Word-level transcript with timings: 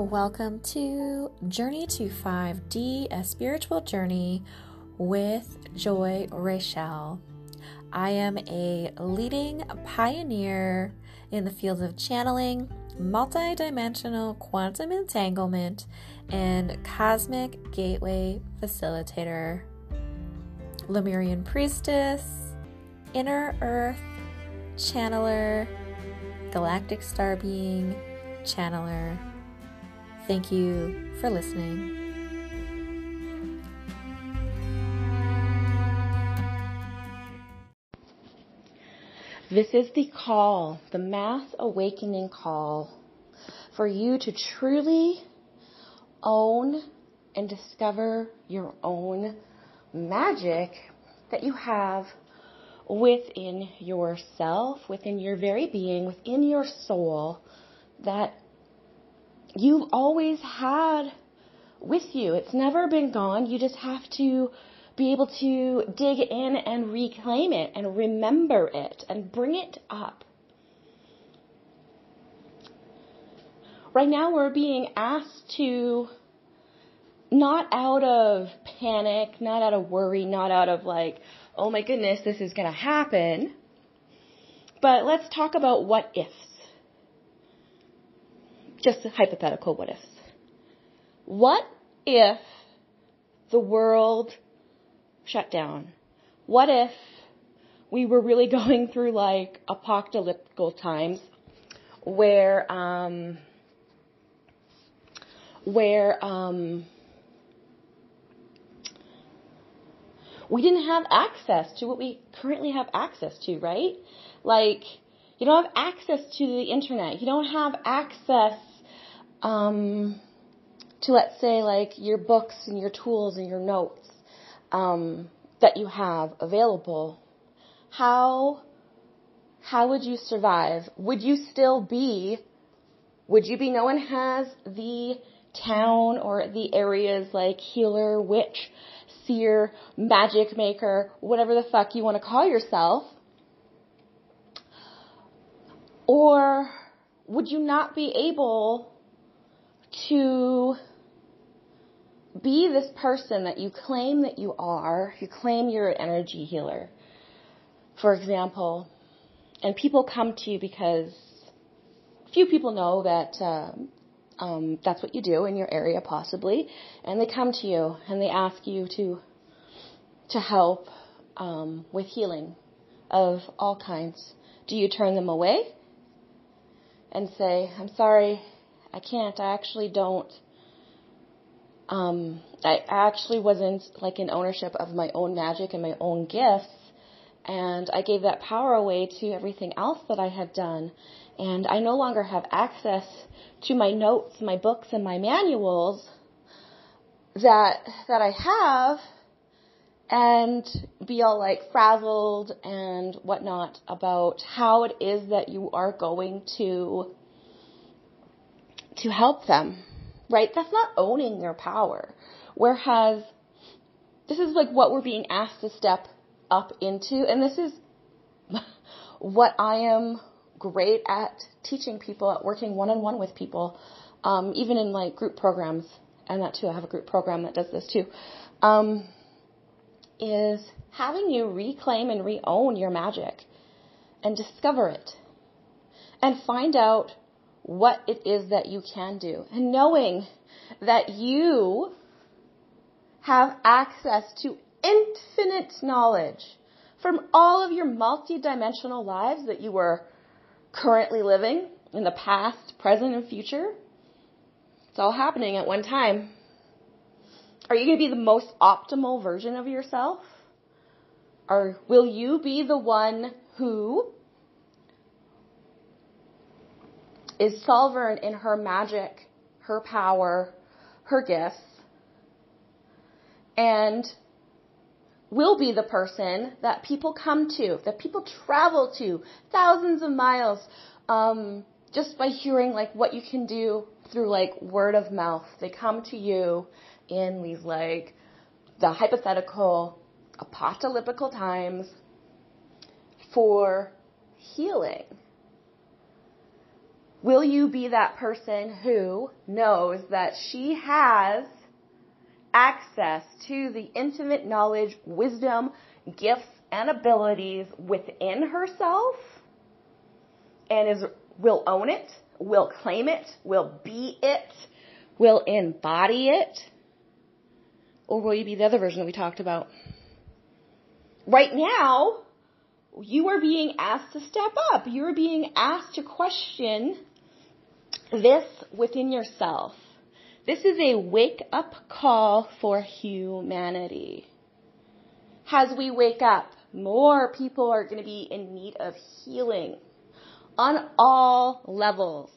Welcome 0.00 0.60
to 0.60 1.30
Journey 1.46 1.86
to 1.88 2.08
5D, 2.08 3.08
a 3.12 3.22
spiritual 3.22 3.82
journey 3.82 4.42
with 4.96 5.58
Joy 5.76 6.26
Rachel. 6.32 7.20
I 7.92 8.08
am 8.08 8.38
a 8.38 8.92
leading 8.98 9.62
pioneer 9.84 10.94
in 11.30 11.44
the 11.44 11.50
fields 11.50 11.82
of 11.82 11.98
channeling, 11.98 12.70
multidimensional 12.98 14.38
quantum 14.38 14.90
entanglement, 14.90 15.84
and 16.30 16.82
cosmic 16.82 17.70
gateway 17.70 18.40
facilitator. 18.58 19.60
Lemurian 20.88 21.44
priestess, 21.44 22.54
inner 23.12 23.54
earth, 23.60 24.00
channeler, 24.78 25.68
galactic 26.52 27.02
star 27.02 27.36
being, 27.36 27.94
channeler 28.44 29.18
Thank 30.26 30.52
you 30.52 31.12
for 31.20 31.30
listening. 31.30 32.00
This 39.50 39.74
is 39.74 39.90
the 39.96 40.08
call, 40.14 40.80
the 40.92 40.98
mass 40.98 41.44
awakening 41.58 42.28
call 42.28 42.88
for 43.76 43.86
you 43.86 44.16
to 44.18 44.32
truly 44.32 45.20
own 46.22 46.82
and 47.34 47.48
discover 47.48 48.28
your 48.46 48.74
own 48.84 49.36
magic 49.92 50.70
that 51.32 51.42
you 51.42 51.52
have 51.52 52.06
within 52.88 53.68
yourself, 53.80 54.80
within 54.88 55.18
your 55.18 55.36
very 55.36 55.66
being, 55.66 56.06
within 56.06 56.42
your 56.42 56.64
soul 56.86 57.40
that 58.04 58.34
you've 59.54 59.88
always 59.92 60.40
had 60.40 61.12
with 61.80 62.14
you. 62.14 62.34
It's 62.34 62.54
never 62.54 62.88
been 62.88 63.10
gone. 63.12 63.46
You 63.46 63.58
just 63.58 63.76
have 63.76 64.08
to 64.18 64.50
be 64.96 65.12
able 65.12 65.28
to 65.40 65.84
dig 65.96 66.18
in 66.18 66.56
and 66.56 66.92
reclaim 66.92 67.52
it 67.52 67.72
and 67.74 67.96
remember 67.96 68.70
it 68.72 69.04
and 69.08 69.32
bring 69.32 69.54
it 69.54 69.78
up. 69.88 70.24
Right 73.92 74.08
now 74.08 74.32
we're 74.32 74.50
being 74.50 74.88
asked 74.96 75.54
to 75.56 76.08
not 77.30 77.66
out 77.72 78.04
of 78.04 78.48
panic, 78.78 79.40
not 79.40 79.62
out 79.62 79.72
of 79.72 79.88
worry, 79.88 80.24
not 80.24 80.50
out 80.50 80.68
of 80.68 80.84
like, 80.84 81.20
oh 81.56 81.70
my 81.70 81.82
goodness, 81.82 82.20
this 82.24 82.40
is 82.40 82.52
going 82.52 82.70
to 82.70 82.76
happen. 82.76 83.54
But 84.82 85.04
let's 85.04 85.34
talk 85.34 85.54
about 85.54 85.84
what 85.84 86.12
ifs 86.14 86.49
just 88.82 89.02
hypothetical 89.14 89.74
what 89.74 89.90
ifs. 89.90 90.06
What 91.24 91.64
if 92.06 92.38
the 93.50 93.60
world 93.60 94.32
shut 95.24 95.50
down? 95.50 95.92
What 96.46 96.68
if 96.68 96.90
we 97.90 98.06
were 98.06 98.20
really 98.20 98.46
going 98.58 98.88
through 98.88 99.12
like 99.12 99.60
apocalyptic 99.68 100.46
times 100.80 101.20
where 102.02 102.70
um, 102.70 103.38
where 105.64 106.24
um, 106.24 106.84
we 110.48 110.62
didn't 110.62 110.86
have 110.86 111.04
access 111.10 111.78
to 111.78 111.86
what 111.86 111.98
we 111.98 112.20
currently 112.40 112.72
have 112.72 112.88
access 112.92 113.38
to, 113.46 113.58
right? 113.58 113.94
Like 114.42 114.82
you 115.38 115.46
don't 115.46 115.64
have 115.64 115.72
access 115.76 116.20
to 116.38 116.46
the 116.46 116.62
internet. 116.62 117.20
You 117.20 117.26
don't 117.26 117.46
have 117.46 117.76
access 117.84 118.54
um, 119.42 120.20
to 121.02 121.12
let's 121.12 121.40
say 121.40 121.62
like 121.62 121.92
your 121.96 122.18
books 122.18 122.54
and 122.66 122.78
your 122.78 122.90
tools 122.90 123.36
and 123.36 123.48
your 123.48 123.60
notes 123.60 124.08
um, 124.72 125.30
that 125.60 125.76
you 125.76 125.86
have 125.86 126.32
available, 126.40 127.18
how 127.90 128.62
how 129.62 129.88
would 129.88 130.02
you 130.02 130.16
survive? 130.16 130.82
Would 130.96 131.22
you 131.22 131.36
still 131.50 131.82
be? 131.82 132.38
Would 133.28 133.46
you 133.46 133.58
be 133.58 133.70
known 133.70 133.98
as 133.98 134.46
the 134.64 135.16
town 135.64 136.18
or 136.18 136.48
the 136.48 136.74
areas 136.74 137.28
like 137.32 137.58
healer, 137.58 138.20
witch, 138.20 138.70
seer, 139.24 139.72
magic 139.96 140.56
maker, 140.56 141.12
whatever 141.20 141.54
the 141.54 141.64
fuck 141.70 141.94
you 141.94 142.02
want 142.02 142.16
to 142.16 142.22
call 142.22 142.48
yourself? 142.48 143.04
Or 146.06 146.68
would 147.26 147.48
you 147.48 147.60
not 147.60 147.94
be 147.94 148.12
able 148.30 148.89
to 150.08 150.76
be 152.42 152.68
this 152.68 152.90
person 152.96 153.44
that 153.44 153.58
you 153.58 153.70
claim 153.70 154.22
that 154.22 154.38
you 154.38 154.54
are, 154.58 155.14
you 155.20 155.28
claim 155.28 155.68
you're 155.68 155.90
an 155.90 156.00
energy 156.00 156.44
healer, 156.44 156.88
for 158.00 158.14
example, 158.14 158.88
and 159.62 159.74
people 159.76 160.04
come 160.04 160.34
to 160.36 160.50
you 160.50 160.60
because 160.60 161.12
few 162.32 162.46
people 162.46 162.72
know 162.72 163.02
that 163.02 163.44
um, 163.44 163.88
um, 164.38 164.78
that's 164.84 165.02
what 165.02 165.14
you 165.14 165.22
do 165.22 165.44
in 165.44 165.56
your 165.56 165.72
area, 165.72 166.00
possibly, 166.00 166.68
and 167.04 167.20
they 167.20 167.26
come 167.26 167.52
to 167.52 167.66
you 167.66 167.96
and 168.08 168.22
they 168.22 168.28
ask 168.28 168.66
you 168.66 168.86
to 168.96 169.18
to 170.30 170.38
help 170.38 170.86
um, 171.36 171.84
with 171.92 172.06
healing 172.06 172.54
of 173.10 173.40
all 173.58 173.76
kinds. 173.76 174.34
Do 174.68 174.76
you 174.76 174.88
turn 174.88 175.16
them 175.16 175.28
away 175.28 175.74
and 177.12 177.28
say, 177.36 177.70
"I'm 177.78 177.88
sorry, 177.88 178.40
I 178.92 179.00
can't. 179.00 179.38
I 179.38 179.54
actually 179.54 179.88
don't. 179.88 180.32
Um, 181.88 182.40
I 182.64 182.78
actually 182.88 183.40
wasn't 183.40 183.82
like 184.00 184.18
in 184.18 184.30
ownership 184.30 184.74
of 184.76 184.94
my 184.94 185.10
own 185.14 185.34
magic 185.34 185.72
and 185.72 185.82
my 185.82 185.96
own 186.00 186.26
gifts, 186.26 186.68
and 187.44 187.88
I 187.92 188.02
gave 188.02 188.22
that 188.22 188.40
power 188.40 188.74
away 188.74 189.08
to 189.20 189.26
everything 189.32 189.72
else 189.76 189.98
that 190.08 190.18
I 190.18 190.28
had 190.28 190.52
done, 190.52 190.92
and 191.38 191.66
I 191.66 191.80
no 191.80 191.96
longer 191.96 192.22
have 192.22 192.44
access 192.52 193.04
to 193.62 193.74
my 193.74 193.90
notes, 193.92 194.40
my 194.40 194.56
books, 194.56 194.88
and 194.92 195.02
my 195.02 195.18
manuals 195.18 196.08
that 197.34 197.78
that 198.08 198.22
I 198.22 198.30
have, 198.30 198.98
and 200.10 200.64
be 201.06 201.22
all 201.22 201.38
like 201.38 201.70
frazzled 201.72 202.52
and 202.64 203.16
whatnot 203.22 203.78
about 203.88 204.42
how 204.42 204.84
it 204.84 204.96
is 205.00 205.30
that 205.30 205.48
you 205.48 205.70
are 205.72 205.92
going 205.92 206.42
to 206.58 207.14
to 208.96 209.10
help 209.10 209.46
them, 209.46 209.82
right? 210.28 210.50
That's 210.54 210.72
not 210.72 210.90
owning 210.96 211.40
their 211.40 211.54
power. 211.54 212.14
Whereas 212.54 213.22
this 214.28 214.38
is 214.38 214.54
like 214.54 214.70
what 214.70 214.92
we're 214.92 215.02
being 215.02 215.26
asked 215.30 215.60
to 215.60 215.70
step 215.70 216.06
up 216.50 216.72
into, 216.80 217.24
and 217.28 217.42
this 217.42 217.58
is 217.58 217.72
what 219.18 219.54
I 219.58 219.92
am 219.94 220.20
great 220.58 221.02
at 221.08 221.42
teaching 221.62 221.98
people, 221.98 222.30
at 222.30 222.44
working 222.44 222.74
one 222.74 222.90
on 222.90 223.00
one 223.00 223.18
with 223.18 223.34
people, 223.34 223.78
um, 224.24 224.52
even 224.54 224.76
in 224.76 224.92
like 224.92 225.16
group 225.16 225.36
programs, 225.36 225.86
and 226.28 226.42
that 226.42 226.54
too, 226.54 226.68
I 226.68 226.74
have 226.74 226.84
a 226.84 226.88
group 226.88 227.06
program 227.06 227.42
that 227.44 227.54
does 227.54 227.70
this 227.72 227.88
too, 227.92 228.06
um, 228.62 229.08
is 230.20 230.60
having 230.92 231.30
you 231.30 231.46
reclaim 231.46 232.10
and 232.10 232.24
re-own 232.24 232.76
your 232.76 232.90
magic 232.90 233.34
and 234.22 234.36
discover 234.36 234.88
it 234.88 235.10
and 236.22 236.42
find 236.46 236.76
out 236.76 237.12
what 237.62 238.00
it 238.06 238.26
is 238.26 238.50
that 238.50 238.66
you 238.66 238.82
can 238.94 239.18
do 239.18 239.44
and 239.52 239.70
knowing 239.70 240.26
that 240.80 241.08
you 241.10 241.92
have 243.22 243.56
access 243.64 244.24
to 244.42 244.56
infinite 244.82 245.72
knowledge 245.82 246.42
from 247.02 247.20
all 247.32 247.64
of 247.64 247.72
your 247.72 247.86
multidimensional 247.86 249.04
lives 249.04 249.46
that 249.46 249.60
you 249.60 249.72
were 249.72 250.02
currently 250.72 251.22
living 251.22 251.68
in 251.92 252.04
the 252.04 252.10
past, 252.12 252.74
present, 252.78 253.14
and 253.14 253.28
future. 253.28 253.72
It's 254.90 254.98
all 254.98 255.12
happening 255.12 255.56
at 255.56 255.66
one 255.66 255.82
time. 255.82 256.30
Are 257.68 257.76
you 257.76 257.86
going 257.86 257.98
to 257.98 258.04
be 258.04 258.10
the 258.10 258.16
most 258.16 258.48
optimal 258.60 259.22
version 259.22 259.56
of 259.56 259.66
yourself? 259.68 260.18
Or 261.48 261.76
will 261.88 262.06
you 262.06 262.40
be 262.42 262.64
the 262.66 262.78
one 262.78 263.32
who 263.56 264.12
is 267.40 267.64
sovereign 267.64 268.18
in 268.18 268.34
her 268.34 268.56
magic, 268.56 269.26
her 269.60 269.80
power, 269.80 270.52
her 271.04 271.22
gifts, 271.22 271.62
and 273.56 274.04
will 275.30 275.58
be 275.58 275.72
the 275.72 275.82
person 275.82 276.52
that 276.60 276.82
people 276.82 277.14
come 277.14 277.48
to, 277.48 277.78
that 277.86 277.98
people 277.98 278.26
travel 278.44 278.92
to 278.98 279.22
thousands 279.50 280.02
of 280.02 280.10
miles, 280.10 280.58
um, 281.08 281.64
just 281.94 282.18
by 282.18 282.28
hearing 282.28 282.72
like 282.72 282.94
what 282.94 283.14
you 283.14 283.22
can 283.30 283.46
do 283.46 283.84
through 284.12 284.28
like 284.28 284.60
word 284.60 284.94
of 284.94 285.10
mouth. 285.10 285.46
They 285.60 285.70
come 285.70 286.02
to 286.10 286.16
you 286.16 286.66
in 287.08 287.42
these 287.42 287.60
like 287.60 288.14
the 288.80 288.92
hypothetical 288.92 289.98
apocalyptic 290.38 291.18
times 291.32 291.86
for 293.32 293.92
healing 294.36 295.04
Will 297.22 297.44
you 297.44 297.68
be 297.68 297.88
that 297.88 298.16
person 298.16 298.74
who 298.82 299.30
knows 299.46 300.00
that 300.10 300.32
she 300.50 300.74
has 300.74 301.44
access 302.54 303.22
to 303.46 303.70
the 303.72 303.90
intimate 303.94 304.46
knowledge, 304.46 304.96
wisdom, 305.04 305.70
gifts, 306.16 306.48
and 306.72 306.88
abilities 306.88 307.66
within 307.78 308.48
herself 308.48 309.16
and 310.70 310.88
is 310.88 311.04
will 311.38 311.62
own 311.66 311.90
it, 311.90 312.10
will 312.38 312.72
claim 312.82 313.08
it, 313.08 313.26
will 313.44 313.72
be 313.84 314.18
it, 314.22 314.52
will 315.18 315.40
embody 315.46 316.28
it? 316.28 316.58
Or 318.06 318.20
will 318.20 318.34
you 318.34 318.44
be 318.44 318.54
the 318.54 318.64
other 318.64 318.78
version 318.78 319.00
that 319.00 319.06
we 319.06 319.12
talked 319.12 319.40
about? 319.40 319.68
Right 321.26 321.50
now, 321.54 322.22
you 323.00 323.28
are 323.28 323.40
being 323.40 323.74
asked 323.78 324.12
to 324.14 324.20
step 324.20 324.52
up. 324.72 324.86
You 324.86 325.04
are 325.04 325.14
being 325.14 325.52
asked 325.54 325.94
to 325.94 326.02
question 326.02 326.96
this 328.12 328.44
within 328.72 329.12
yourself. 329.12 329.72
This 330.46 330.64
is 330.64 330.78
a 330.80 330.96
wake 330.96 331.42
up 331.52 331.74
call 331.88 332.48
for 332.60 332.80
humanity. 332.80 334.26
As 335.50 335.76
we 335.76 335.90
wake 335.90 336.22
up, 336.22 336.50
more 336.72 337.32
people 337.32 337.70
are 337.70 337.84
going 337.84 337.98
to 337.98 338.04
be 338.04 338.28
in 338.30 338.54
need 338.54 338.76
of 338.78 338.94
healing 339.24 339.76
on 340.56 340.88
all 340.98 341.62
levels. 341.66 342.30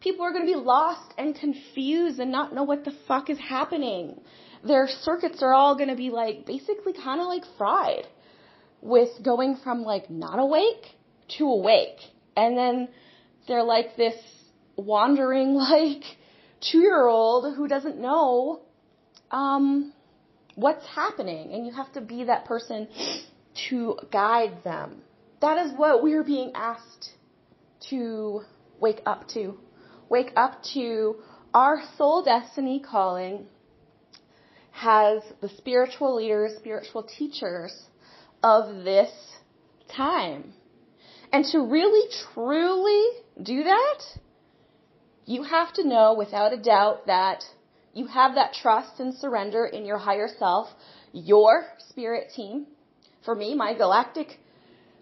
People 0.00 0.24
are 0.24 0.32
going 0.32 0.46
to 0.46 0.52
be 0.52 0.58
lost 0.58 1.12
and 1.18 1.34
confused 1.34 2.18
and 2.18 2.32
not 2.32 2.54
know 2.54 2.62
what 2.62 2.84
the 2.84 2.92
fuck 3.06 3.28
is 3.28 3.38
happening. 3.38 4.20
Their 4.64 4.88
circuits 5.02 5.42
are 5.42 5.52
all 5.52 5.76
going 5.76 5.90
to 5.90 5.96
be 5.96 6.10
like 6.10 6.46
basically 6.46 6.94
kind 6.94 7.20
of 7.20 7.26
like 7.26 7.44
fried 7.58 8.06
with 8.80 9.10
going 9.22 9.58
from 9.62 9.82
like 9.82 10.10
not 10.10 10.38
awake 10.38 10.86
to 11.38 11.44
awake. 11.44 11.98
And 12.36 12.56
then 12.56 12.88
they're 13.46 13.62
like 13.62 13.96
this 13.96 14.14
wandering 14.80 15.54
like 15.54 16.02
two 16.60 16.78
year 16.78 17.06
old 17.06 17.54
who 17.56 17.68
doesn't 17.68 17.98
know 17.98 18.60
um, 19.30 19.92
what's 20.54 20.86
happening. 20.86 21.52
And 21.52 21.66
you 21.66 21.72
have 21.72 21.92
to 21.92 22.00
be 22.00 22.24
that 22.24 22.44
person 22.44 22.88
to 23.68 23.98
guide 24.12 24.62
them. 24.64 25.02
That 25.40 25.66
is 25.66 25.72
what 25.76 26.02
we're 26.02 26.24
being 26.24 26.52
asked 26.54 27.10
to 27.88 28.42
wake 28.78 29.00
up 29.06 29.28
to. 29.34 29.58
Wake 30.08 30.32
up 30.36 30.62
to 30.74 31.16
our 31.54 31.82
soul 31.96 32.22
destiny 32.22 32.80
calling 32.80 33.46
has 34.70 35.22
the 35.40 35.48
spiritual 35.48 36.16
leaders, 36.16 36.52
spiritual 36.56 37.02
teachers 37.02 37.72
of 38.42 38.84
this 38.84 39.10
time. 39.94 40.52
And 41.32 41.44
to 41.46 41.60
really 41.60 42.08
truly 42.34 43.22
do 43.42 43.64
that, 43.64 44.02
you 45.30 45.44
have 45.44 45.72
to 45.74 45.86
know 45.86 46.14
without 46.18 46.52
a 46.52 46.56
doubt 46.56 47.06
that 47.06 47.44
you 47.94 48.06
have 48.06 48.34
that 48.34 48.52
trust 48.52 48.98
and 48.98 49.14
surrender 49.14 49.64
in 49.64 49.84
your 49.84 49.96
higher 49.98 50.28
self, 50.40 50.68
your 51.12 51.66
spirit 51.88 52.32
team. 52.34 52.66
For 53.24 53.36
me, 53.36 53.54
my 53.54 53.74
galactic 53.74 54.38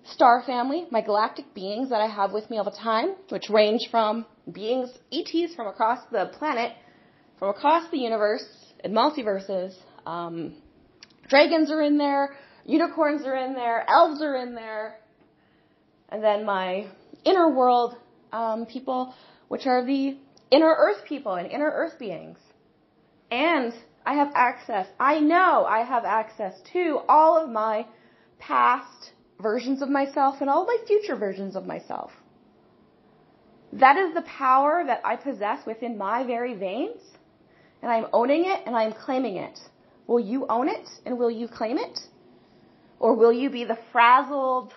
star 0.05 0.43
family, 0.45 0.87
my 0.91 1.01
galactic 1.01 1.55
beings 1.55 1.89
that 1.89 2.03
I 2.03 2.09
have 2.09 2.33
with 2.33 2.51
me 2.51 2.59
all 2.59 2.65
the 2.65 2.71
time, 2.71 3.15
which 3.31 3.49
range 3.49 3.89
from 3.91 4.27
beings, 4.53 4.91
ETs 5.11 5.55
from 5.55 5.67
across 5.67 6.01
the 6.13 6.31
planet, 6.39 6.75
from 7.39 7.49
across 7.49 7.91
the 7.91 7.99
universe, 7.99 8.45
and 8.85 8.95
multiverses. 8.95 9.75
Um, 10.05 10.57
dragons 11.29 11.71
are 11.71 11.81
in 11.81 11.97
there, 11.97 12.37
unicorns 12.67 13.25
are 13.25 13.37
in 13.37 13.55
there, 13.55 13.89
elves 13.89 14.21
are 14.21 14.37
in 14.37 14.55
there, 14.55 14.99
and 16.11 16.23
then 16.23 16.45
my 16.45 16.87
inner 17.25 17.51
world 17.51 17.97
um, 18.31 18.67
people 18.67 19.15
which 19.49 19.67
are 19.67 19.85
the 19.85 20.17
inner 20.51 20.75
earth 20.79 21.05
people 21.07 21.35
and 21.35 21.51
inner 21.51 21.71
earth 21.71 21.99
beings. 21.99 22.39
And 23.31 23.73
I 24.07 24.15
have 24.15 24.33
access, 24.35 24.87
I 24.99 25.21
know 25.21 25.67
I 25.67 25.85
have 25.85 26.05
access 26.05 26.55
to 26.73 27.01
all 27.09 27.43
of 27.43 27.51
my 27.51 27.87
past 28.39 29.13
versions 29.41 29.83
of 29.83 29.89
myself 29.89 30.37
and 30.41 30.49
all 30.49 30.65
my 30.65 30.79
future 30.87 31.17
versions 31.17 31.57
of 31.57 31.67
myself. 31.67 32.11
That 33.73 33.99
is 33.99 34.15
the 34.15 34.23
power 34.23 34.83
that 34.87 35.03
I 35.05 35.17
possess 35.17 35.67
within 35.67 35.99
my 35.99 36.25
very 36.25 36.55
veins, 36.55 37.03
and 37.83 37.93
I'm 37.93 38.07
owning 38.13 38.47
it 38.47 38.61
and 38.67 38.75
I'm 38.75 38.93
claiming 38.93 39.37
it. 39.37 39.59
Will 40.07 40.21
you 40.21 40.47
own 40.49 40.69
it 40.69 40.89
and 41.05 41.19
will 41.19 41.31
you 41.31 41.49
claim 41.49 41.77
it? 41.77 41.99
Or 42.99 43.15
will 43.15 43.33
you 43.33 43.51
be 43.51 43.65
the 43.65 43.79
frazzled 43.93 44.73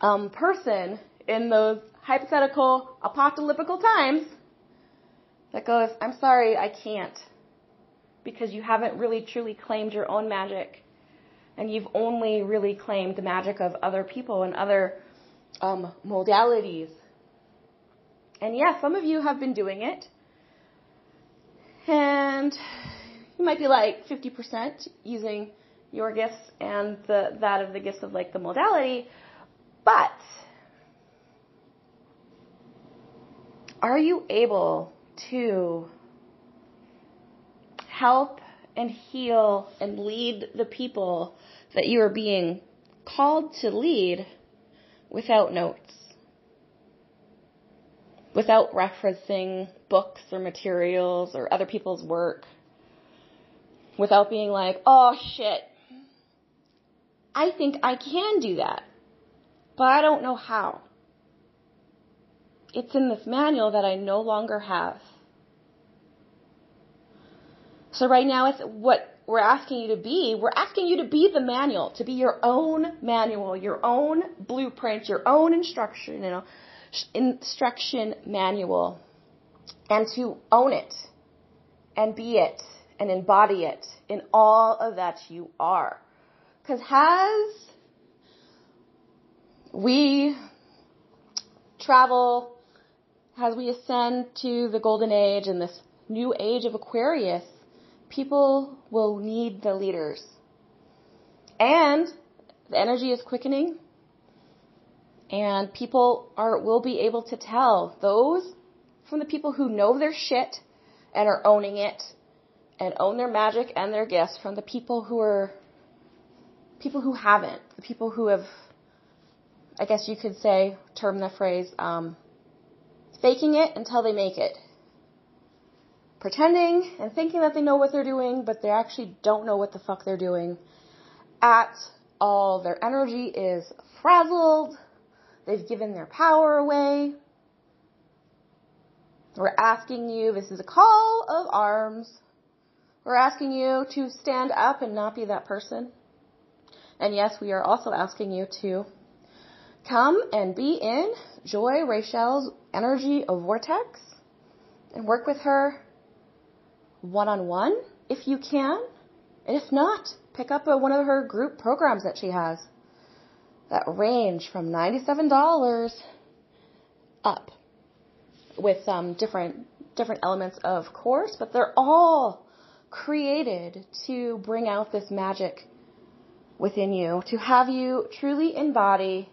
um, 0.00 0.30
person 0.30 0.98
in 1.28 1.50
those 1.50 1.80
hypothetical 2.04 2.98
apocalyptical 3.02 3.80
times 3.80 4.26
that 5.52 5.64
goes, 5.64 5.88
I'm 6.00 6.14
sorry, 6.18 6.56
I 6.56 6.68
can't. 6.68 7.18
Because 8.24 8.52
you 8.52 8.62
haven't 8.62 8.98
really 8.98 9.22
truly 9.22 9.54
claimed 9.54 9.92
your 9.92 10.10
own 10.10 10.28
magic. 10.28 10.82
And 11.56 11.72
you've 11.72 11.88
only 11.94 12.42
really 12.42 12.74
claimed 12.74 13.16
the 13.16 13.22
magic 13.22 13.60
of 13.60 13.74
other 13.82 14.04
people 14.04 14.42
and 14.42 14.54
other 14.54 14.94
um, 15.60 15.92
modalities. 16.06 16.88
And 18.40 18.56
yes, 18.56 18.74
yeah, 18.74 18.80
some 18.80 18.94
of 18.96 19.04
you 19.04 19.22
have 19.22 19.40
been 19.40 19.54
doing 19.54 19.82
it. 19.82 20.06
And 21.86 22.52
you 23.38 23.44
might 23.44 23.58
be 23.58 23.68
like 23.68 24.06
50% 24.08 24.88
using 25.04 25.50
your 25.92 26.12
gifts 26.12 26.50
and 26.60 26.98
the, 27.06 27.38
that 27.40 27.64
of 27.64 27.72
the 27.72 27.80
gifts 27.80 28.02
of 28.02 28.12
like 28.12 28.32
the 28.32 28.38
modality. 28.38 29.06
But 29.84 30.12
are 33.84 33.98
you 33.98 34.22
able 34.30 34.94
to 35.30 35.86
help 37.86 38.40
and 38.74 38.90
heal 38.90 39.68
and 39.78 39.98
lead 39.98 40.48
the 40.54 40.64
people 40.64 41.36
that 41.74 41.86
you 41.86 42.00
are 42.00 42.08
being 42.08 42.62
called 43.04 43.52
to 43.60 43.68
lead 43.68 44.26
without 45.10 45.52
notes? 45.52 45.92
Without 48.34 48.72
referencing 48.72 49.68
books 49.90 50.22
or 50.32 50.38
materials 50.38 51.34
or 51.34 51.52
other 51.52 51.66
people's 51.66 52.02
work? 52.02 52.46
Without 53.98 54.30
being 54.30 54.48
like, 54.48 54.80
oh 54.86 55.14
shit, 55.36 55.60
I 57.34 57.50
think 57.50 57.76
I 57.82 57.96
can 57.96 58.40
do 58.40 58.56
that, 58.56 58.82
but 59.76 59.88
I 59.88 60.00
don't 60.00 60.22
know 60.22 60.36
how 60.36 60.80
it's 62.74 62.94
in 62.94 63.08
this 63.08 63.26
manual 63.26 63.70
that 63.72 63.84
I 63.84 63.94
no 63.94 64.20
longer 64.20 64.58
have. 64.58 65.00
So 67.92 68.08
right 68.08 68.26
now 68.26 68.50
it's 68.50 68.60
what 68.60 69.16
we're 69.26 69.38
asking 69.38 69.82
you 69.82 69.96
to 69.96 70.02
be. 70.02 70.36
We're 70.38 70.50
asking 70.54 70.88
you 70.88 70.98
to 70.98 71.04
be 71.04 71.30
the 71.32 71.40
manual, 71.40 71.92
to 71.96 72.04
be 72.04 72.12
your 72.12 72.40
own 72.42 72.98
manual, 73.00 73.56
your 73.56 73.78
own 73.84 74.22
blueprint, 74.40 75.08
your 75.08 75.22
own 75.26 75.54
instruction, 75.54 76.22
you 76.22 76.30
know, 76.30 76.44
instruction 77.14 78.14
manual, 78.26 79.00
and 79.88 80.06
to 80.16 80.36
own 80.50 80.72
it, 80.72 80.92
and 81.96 82.14
be 82.14 82.38
it, 82.38 82.60
and 82.98 83.10
embody 83.10 83.64
it 83.64 83.86
in 84.08 84.22
all 84.32 84.76
of 84.78 84.96
that 84.96 85.18
you 85.28 85.50
are. 85.58 86.00
Because 86.62 86.80
has 86.80 87.54
we 89.72 90.36
travel 91.78 92.53
as 93.40 93.56
we 93.56 93.68
ascend 93.68 94.26
to 94.42 94.68
the 94.68 94.80
golden 94.80 95.10
age 95.10 95.46
and 95.46 95.60
this 95.60 95.80
new 96.08 96.34
age 96.38 96.64
of 96.64 96.74
Aquarius, 96.74 97.44
people 98.08 98.76
will 98.90 99.16
need 99.16 99.62
the 99.62 99.74
leaders. 99.74 100.22
And 101.58 102.08
the 102.70 102.78
energy 102.78 103.10
is 103.10 103.22
quickening 103.22 103.76
and 105.30 105.72
people 105.72 106.30
are 106.36 106.58
will 106.60 106.80
be 106.80 107.00
able 107.00 107.22
to 107.22 107.36
tell 107.36 107.96
those 108.00 108.52
from 109.08 109.18
the 109.18 109.24
people 109.24 109.52
who 109.52 109.68
know 109.68 109.98
their 109.98 110.12
shit 110.12 110.56
and 111.14 111.28
are 111.28 111.42
owning 111.44 111.76
it 111.76 112.02
and 112.78 112.94
own 112.98 113.16
their 113.16 113.28
magic 113.28 113.72
and 113.76 113.92
their 113.92 114.06
gifts 114.06 114.38
from 114.42 114.54
the 114.54 114.62
people 114.62 115.02
who 115.02 115.20
are 115.20 115.50
people 116.80 117.00
who 117.00 117.14
haven't, 117.14 117.62
the 117.76 117.82
people 117.82 118.10
who 118.10 118.28
have 118.28 118.44
I 119.78 119.86
guess 119.86 120.06
you 120.06 120.16
could 120.16 120.36
say 120.36 120.76
term 120.94 121.18
the 121.18 121.30
phrase 121.30 121.72
um, 121.78 122.16
faking 123.24 123.54
it 123.54 123.74
until 123.74 124.02
they 124.02 124.12
make 124.12 124.36
it. 124.36 124.58
Pretending 126.20 126.94
and 127.00 127.10
thinking 127.10 127.40
that 127.40 127.54
they 127.54 127.62
know 127.62 127.76
what 127.76 127.90
they're 127.90 128.04
doing, 128.04 128.44
but 128.44 128.60
they 128.60 128.68
actually 128.68 129.16
don't 129.22 129.46
know 129.46 129.56
what 129.56 129.72
the 129.72 129.78
fuck 129.78 130.04
they're 130.04 130.18
doing 130.18 130.58
at 131.40 131.74
all. 132.20 132.62
Their 132.62 132.84
energy 132.84 133.28
is 133.28 133.64
frazzled. 134.02 134.76
They've 135.46 135.66
given 135.66 135.94
their 135.94 136.04
power 136.04 136.58
away. 136.58 137.14
We're 139.36 139.54
asking 139.56 140.10
you, 140.10 140.32
this 140.32 140.50
is 140.50 140.60
a 140.60 140.64
call 140.64 141.24
of 141.26 141.46
arms. 141.50 142.12
We're 143.04 143.16
asking 143.16 143.52
you 143.52 143.86
to 143.94 144.10
stand 144.10 144.52
up 144.54 144.82
and 144.82 144.94
not 144.94 145.14
be 145.14 145.24
that 145.24 145.46
person. 145.46 145.92
And 147.00 147.14
yes, 147.14 147.36
we 147.40 147.52
are 147.52 147.62
also 147.62 147.90
asking 147.90 148.32
you 148.32 148.46
to 148.60 148.84
come 149.88 150.20
and 150.32 150.54
be 150.54 150.74
in 150.74 151.12
Joy 151.44 151.84
Rachel's 151.86 152.52
energy 152.72 153.24
of 153.24 153.42
vortex 153.42 154.00
and 154.94 155.06
work 155.06 155.26
with 155.26 155.38
her 155.38 155.80
one 157.00 157.28
on 157.28 157.46
one 157.46 157.76
if 158.08 158.26
you 158.26 158.38
can. 158.38 158.80
And 159.46 159.56
if 159.56 159.70
not, 159.70 160.08
pick 160.34 160.50
up 160.50 160.66
a, 160.66 160.76
one 160.76 160.92
of 160.92 161.04
her 161.06 161.26
group 161.26 161.58
programs 161.58 162.04
that 162.04 162.16
she 162.18 162.28
has 162.28 162.58
that 163.70 163.84
range 163.86 164.50
from 164.52 164.68
$97 164.68 165.90
up 167.24 167.50
with 168.56 168.86
um, 168.88 169.14
different 169.14 169.66
different 169.96 170.20
elements 170.24 170.58
of 170.64 170.92
course, 170.92 171.36
but 171.38 171.52
they're 171.52 171.72
all 171.76 172.44
created 172.90 173.86
to 174.06 174.38
bring 174.38 174.68
out 174.68 174.92
this 174.92 175.10
magic 175.10 175.66
within 176.58 176.92
you, 176.92 177.22
to 177.26 177.36
have 177.36 177.68
you 177.68 178.06
truly 178.12 178.56
embody 178.56 179.28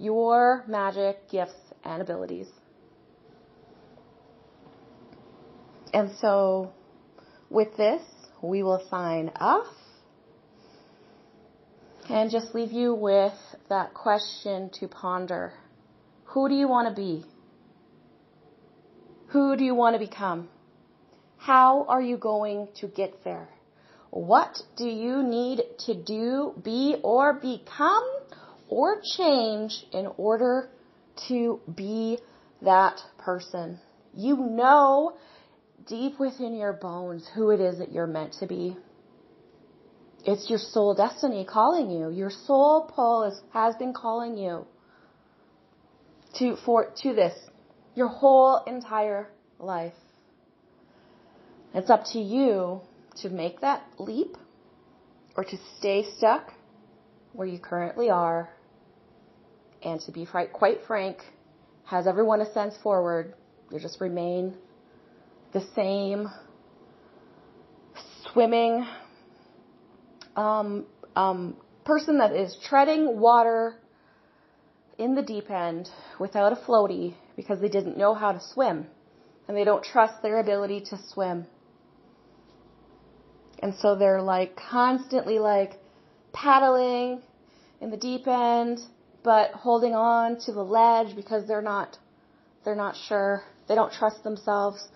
your 0.00 0.64
magic 0.66 1.28
gifts 1.30 1.52
and 1.84 2.00
abilities. 2.00 2.48
And 5.92 6.10
so 6.20 6.72
with 7.50 7.76
this, 7.76 8.02
we 8.42 8.62
will 8.62 8.84
sign 8.88 9.30
off 9.36 9.66
and 12.08 12.30
just 12.30 12.54
leave 12.54 12.72
you 12.72 12.94
with 12.94 13.34
that 13.68 13.92
question 13.92 14.70
to 14.80 14.88
ponder. 14.88 15.52
Who 16.24 16.48
do 16.48 16.54
you 16.54 16.66
want 16.66 16.88
to 16.88 16.94
be? 16.94 17.26
Who 19.28 19.56
do 19.56 19.64
you 19.64 19.74
want 19.74 19.94
to 19.94 19.98
become? 19.98 20.48
How 21.36 21.84
are 21.88 22.02
you 22.02 22.16
going 22.16 22.68
to 22.80 22.88
get 22.88 23.22
there? 23.22 23.48
What 24.10 24.58
do 24.76 24.88
you 24.88 25.22
need 25.22 25.62
to 25.86 25.94
do, 25.94 26.54
be, 26.64 26.96
or 27.04 27.34
become, 27.34 28.04
or 28.70 29.02
change 29.16 29.84
in 29.92 30.06
order 30.16 30.70
to 31.28 31.60
be 31.74 32.18
that 32.62 33.00
person? 33.18 33.78
You 34.14 34.36
know 34.36 35.16
deep 35.86 36.18
within 36.18 36.54
your 36.54 36.72
bones 36.72 37.28
who 37.34 37.50
it 37.50 37.60
is 37.60 37.78
that 37.78 37.92
you're 37.92 38.06
meant 38.06 38.34
to 38.34 38.46
be. 38.46 38.76
It's 40.24 40.48
your 40.48 40.58
soul 40.58 40.94
destiny 40.94 41.44
calling 41.44 41.90
you. 41.90 42.10
Your 42.10 42.30
soul 42.30 42.90
pull 42.94 43.24
is, 43.24 43.40
has 43.52 43.74
been 43.76 43.92
calling 43.92 44.36
you 44.36 44.66
to 46.38 46.56
for 46.64 46.92
to 47.02 47.14
this 47.14 47.34
your 47.94 48.08
whole 48.08 48.62
entire 48.66 49.28
life. 49.58 49.94
It's 51.74 51.90
up 51.90 52.04
to 52.12 52.18
you 52.18 52.82
to 53.22 53.30
make 53.30 53.60
that 53.60 53.82
leap 53.98 54.36
or 55.36 55.44
to 55.44 55.56
stay 55.78 56.06
stuck 56.16 56.52
where 57.32 57.46
you 57.46 57.58
currently 57.58 58.10
are 58.10 58.50
and 59.82 60.00
to 60.02 60.12
be 60.12 60.26
quite 60.26 60.78
frank, 60.86 61.18
has 61.84 62.06
everyone 62.06 62.40
a 62.40 62.52
sense 62.52 62.76
forward, 62.82 63.34
you 63.70 63.78
just 63.80 64.00
remain 64.00 64.54
the 65.52 65.60
same 65.74 66.28
swimming 68.32 68.86
um, 70.36 70.86
um, 71.16 71.56
person 71.84 72.18
that 72.18 72.32
is 72.32 72.56
treading 72.68 73.18
water 73.18 73.74
in 74.98 75.14
the 75.14 75.22
deep 75.22 75.50
end 75.50 75.88
without 76.18 76.52
a 76.52 76.56
floaty 76.56 77.14
because 77.36 77.60
they 77.60 77.68
didn't 77.68 77.96
know 77.96 78.14
how 78.14 78.32
to 78.32 78.40
swim 78.52 78.86
and 79.48 79.56
they 79.56 79.64
don't 79.64 79.82
trust 79.82 80.22
their 80.22 80.38
ability 80.38 80.80
to 80.80 80.98
swim. 81.08 81.46
And 83.60 83.74
so 83.74 83.96
they're 83.96 84.22
like 84.22 84.56
constantly 84.56 85.38
like 85.38 85.72
paddling 86.32 87.22
in 87.80 87.90
the 87.90 87.96
deep 87.96 88.26
end, 88.28 88.78
but 89.22 89.52
holding 89.52 89.94
on 89.94 90.38
to 90.40 90.52
the 90.52 90.62
ledge 90.62 91.14
because 91.14 91.46
they're 91.46 91.62
not, 91.62 91.98
they're 92.64 92.74
not 92.76 92.96
sure. 93.08 93.42
They 93.68 93.74
don't 93.74 93.92
trust 93.92 94.24
themselves. 94.24 94.88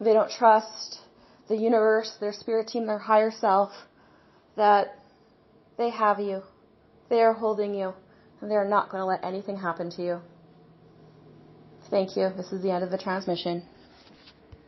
They 0.00 0.12
don't 0.12 0.30
trust 0.30 1.00
the 1.48 1.56
universe, 1.56 2.16
their 2.20 2.32
spirit 2.32 2.68
team, 2.68 2.86
their 2.86 2.98
higher 2.98 3.30
self, 3.30 3.72
that 4.56 4.94
they 5.76 5.90
have 5.90 6.20
you. 6.20 6.42
They 7.08 7.20
are 7.22 7.32
holding 7.32 7.74
you, 7.74 7.92
and 8.40 8.50
they 8.50 8.54
are 8.54 8.68
not 8.68 8.90
going 8.90 9.00
to 9.00 9.06
let 9.06 9.24
anything 9.24 9.56
happen 9.56 9.90
to 9.92 10.02
you. 10.02 10.20
Thank 11.90 12.16
you. 12.16 12.30
This 12.36 12.52
is 12.52 12.62
the 12.62 12.70
end 12.70 12.84
of 12.84 12.90
the 12.90 12.98
transmission. 12.98 13.64